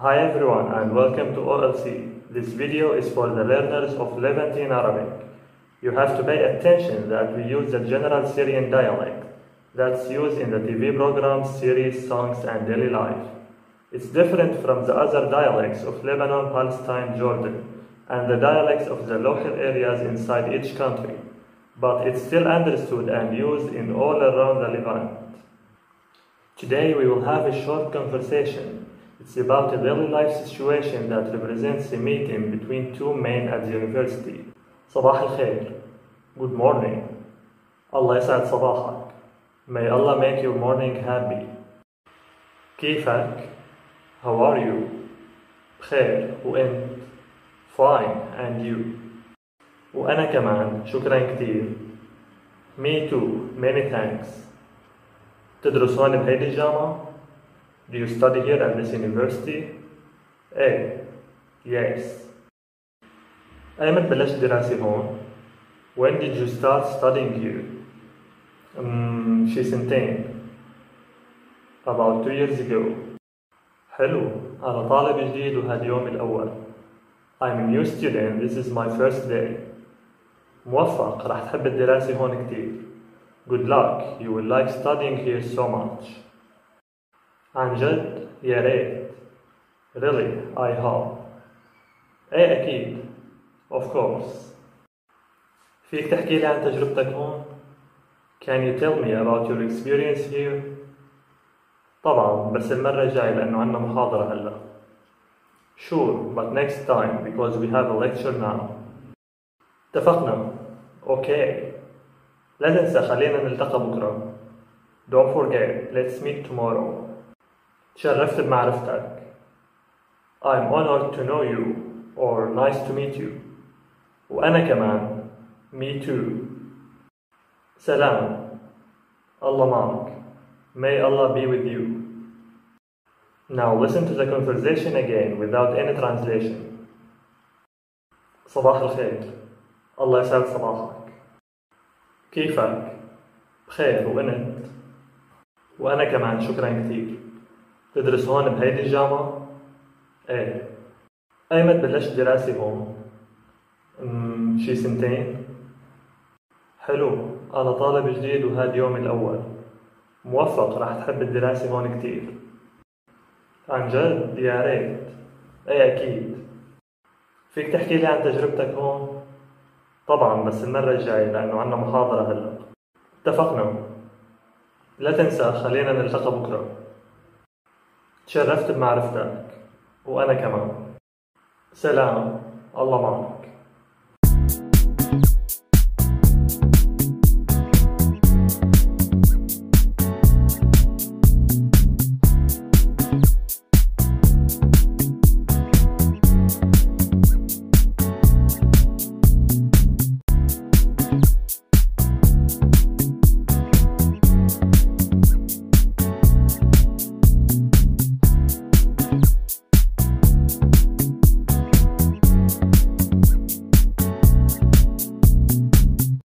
Hi 0.00 0.16
everyone 0.18 0.66
and 0.74 0.94
welcome 0.94 1.34
to 1.34 1.40
OLC. 1.40 2.20
This 2.30 2.50
video 2.50 2.92
is 2.92 3.12
for 3.12 3.30
the 3.30 3.42
learners 3.42 3.94
of 3.94 4.16
Levantine 4.16 4.70
Arabic. 4.70 5.26
You 5.82 5.90
have 5.90 6.16
to 6.16 6.22
pay 6.22 6.38
attention 6.38 7.08
that 7.08 7.36
we 7.36 7.42
use 7.42 7.72
the 7.72 7.80
general 7.80 8.24
Syrian 8.32 8.70
dialect 8.70 9.26
that's 9.74 10.08
used 10.08 10.38
in 10.38 10.52
the 10.52 10.58
TV 10.58 10.94
programs, 10.94 11.50
series, 11.58 12.06
songs 12.06 12.44
and 12.44 12.68
daily 12.68 12.90
life. 12.90 13.26
It's 13.90 14.06
different 14.06 14.62
from 14.62 14.86
the 14.86 14.94
other 14.94 15.28
dialects 15.28 15.82
of 15.82 16.04
Lebanon, 16.04 16.52
Palestine, 16.52 17.18
Jordan, 17.18 17.84
and 18.08 18.30
the 18.30 18.36
dialects 18.36 18.86
of 18.86 19.08
the 19.08 19.18
local 19.18 19.52
areas 19.54 20.00
inside 20.02 20.54
each 20.54 20.76
country, 20.76 21.16
but 21.76 22.06
it's 22.06 22.22
still 22.22 22.46
understood 22.46 23.08
and 23.08 23.36
used 23.36 23.74
in 23.74 23.92
all 23.92 24.22
around 24.22 24.60
the 24.62 24.78
Levant. 24.78 25.10
Today 26.56 26.94
we 26.94 27.08
will 27.08 27.22
have 27.22 27.46
a 27.46 27.64
short 27.64 27.92
conversation. 27.92 28.87
It's 29.19 29.37
about 29.37 29.73
a 29.73 29.77
daily 29.77 30.07
life 30.09 30.35
situation 30.45 31.09
that 31.09 31.31
represents 31.31 31.91
a 31.93 31.97
meeting 31.97 32.51
between 32.51 32.93
two 32.93 33.13
men 33.13 33.47
at 33.47 33.65
the 33.65 33.71
university. 33.71 34.45
صباح 34.93 35.21
الخير. 35.21 35.71
Good 36.37 36.53
morning. 36.53 37.07
الله 37.93 38.17
يسعد 38.17 38.45
صباحك. 38.45 39.13
May 39.67 39.87
Allah 39.87 40.19
make 40.19 40.41
your 40.43 40.55
morning 40.55 41.03
happy. 41.03 41.47
كيفك? 42.77 43.47
How 44.23 44.35
are 44.43 44.57
you? 44.57 44.89
بخير 45.81 46.33
وانت؟ 46.45 46.89
Fine 47.77 48.17
and 48.37 48.65
you? 48.65 48.99
وأنا 49.93 50.25
كمان 50.25 50.85
شكرا 50.85 51.35
كتير. 51.35 51.63
Me 52.77 53.07
too. 53.09 53.53
Many 53.55 53.89
thanks. 53.89 54.27
تدرس 55.61 55.99
هون 55.99 56.17
بهيدي 56.17 56.45
الجامعة؟ 56.45 57.06
Do 57.91 57.97
you 57.97 58.07
study 58.07 58.41
here 58.41 58.61
at 58.63 58.77
this 58.77 58.93
university? 58.93 59.63
ايه 60.55 61.03
Yes 61.65 62.01
أيمت 63.81 64.09
بلشت 64.09 64.35
دراسة 64.35 64.81
هون؟ 64.83 65.19
When 65.95 66.19
did 66.19 66.35
you 66.35 66.47
start 66.47 66.85
studying 66.97 67.33
here? 67.41 67.63
um, 68.77 69.47
شي 69.53 69.63
سنتين 69.63 70.25
About 71.85 72.23
two 72.23 72.31
years 72.33 72.59
ago 72.59 72.83
حلو 73.91 74.31
أنا 74.63 74.87
طالب 74.87 75.17
جديد 75.31 75.55
وهذا 75.57 75.83
يومي 75.85 76.09
الأول 76.09 76.49
I'm 77.41 77.59
a 77.59 77.67
new 77.67 77.85
student 77.85 78.41
this 78.41 78.55
is 78.57 78.69
my 78.71 78.87
first 78.97 79.27
day 79.29 79.57
موفق 80.65 81.27
راح 81.27 81.43
تحب 81.43 81.67
الدراسة 81.67 82.17
هون 82.17 82.45
كتير 82.47 82.71
Good 83.49 83.67
luck 83.67 84.21
you 84.21 84.31
will 84.31 84.47
like 84.55 84.69
studying 84.69 85.17
here 85.17 85.41
so 85.55 85.67
much 85.67 86.05
عن 87.56 87.74
جد 87.76 88.28
يا 88.42 88.60
ريت 88.60 89.08
Really 89.96 90.56
I 90.56 90.72
hope 90.82 91.18
إيه 92.32 92.62
أكيد 92.62 92.98
Of 93.70 93.82
course 93.92 94.34
فيك 95.90 96.06
تحكي 96.10 96.38
لي 96.38 96.46
عن 96.46 96.64
تجربتك 96.64 97.06
هون؟ 97.06 97.44
Can 98.44 98.60
you 98.62 98.78
tell 98.80 98.96
me 99.04 99.12
about 99.12 99.48
your 99.48 99.62
experience 99.62 100.30
here? 100.32 100.62
طبعا 102.02 102.50
بس 102.50 102.72
المرة 102.72 103.02
الجاية 103.02 103.30
لأنه 103.34 103.60
عنا 103.60 103.78
محاضرة 103.78 104.32
هلا 104.32 104.52
Sure 105.76 106.34
but 106.36 106.52
next 106.52 106.86
time 106.86 107.24
because 107.24 107.56
we 107.58 107.68
have 107.68 107.90
a 107.90 107.98
lecture 107.98 108.32
now 108.32 108.60
اتفقنا 109.94 110.52
أوكي 111.06 111.72
لا 112.60 112.76
تنسى 112.76 113.02
خلينا 113.08 113.42
نلتقى 113.42 113.80
بكرة 113.80 114.32
Don't 115.10 115.32
forget 115.34 115.92
let's 115.94 116.22
meet 116.22 116.44
tomorrow 116.50 117.07
تشرفت 117.97 118.41
بمعرفتك 118.41 119.23
I'm 120.45 120.73
honored 120.73 121.13
to 121.13 121.23
know 121.23 121.41
you 121.41 121.63
or 122.15 122.49
nice 122.49 122.79
to 122.87 122.93
meet 122.93 123.15
you 123.15 123.41
وأنا 124.29 124.67
كمان 124.67 125.29
Me 125.73 125.99
too 126.05 126.47
سلام 127.77 128.49
الله 129.43 129.69
معك 129.69 130.13
May 130.75 130.99
Allah 131.01 131.33
be 131.33 131.45
with 131.45 131.65
you 131.65 132.03
Now 133.49 133.75
listen 133.79 134.07
to 134.07 134.13
the 134.13 134.25
conversation 134.25 134.95
again 134.95 135.37
without 135.39 135.77
any 135.77 135.93
translation 135.93 136.87
صباح 138.47 138.81
الخير 138.81 139.31
الله 140.01 140.21
يسعد 140.21 140.45
صباحك 140.45 141.13
كيفك؟ 142.31 142.93
بخير 143.67 144.07
وانت؟ 144.07 144.65
وأنا 145.79 146.03
كمان 146.11 146.41
شكرا 146.41 146.69
كثير 146.69 147.19
تدرس 147.98 148.28
هون 148.28 148.48
بهيدي 148.48 148.80
الجامعة؟ 148.80 149.48
إيه. 150.30 150.68
أيمت 151.52 151.74
بلشت 151.74 152.16
دراسة 152.16 152.60
هون؟ 152.60 152.96
أمم، 154.02 154.58
شي 154.58 154.74
سنتين؟ 154.74 155.44
حلو. 156.78 157.10
أنا 157.54 157.72
طالب 157.72 158.14
جديد 158.14 158.44
وهذا 158.44 158.74
يومي 158.74 159.00
الأول. 159.00 159.40
موفق 160.24 160.78
راح 160.78 160.96
تحب 160.96 161.22
الدراسة 161.22 161.70
هون 161.70 161.98
كتير. 161.98 162.34
عن 163.68 163.88
جد؟ 163.88 164.38
يا 164.38 164.62
ريت. 164.62 165.00
إيه 165.68 165.94
أكيد. 165.94 166.46
فيك 167.50 167.72
تحكي 167.72 167.96
لي 167.96 168.06
عن 168.06 168.22
تجربتك 168.22 168.74
هون؟ 168.74 169.22
طبعا 170.06 170.42
بس 170.42 170.64
المرة 170.64 170.90
الجاية 170.90 171.32
لأنه 171.32 171.60
عنا 171.60 171.76
محاضرة 171.76 172.32
هلأ. 172.32 172.58
اتفقنا. 173.22 173.74
لا 174.98 175.12
تنسى 175.12 175.52
خلينا 175.52 175.92
نلتقى 175.92 176.38
بكرة. 176.38 176.66
تشرفت 178.28 178.70
بمعرفتك 178.70 179.44
وأنا 180.06 180.34
كمان. 180.34 180.70
سلام. 181.72 182.40
الله 182.78 183.02
معك. 183.02 183.48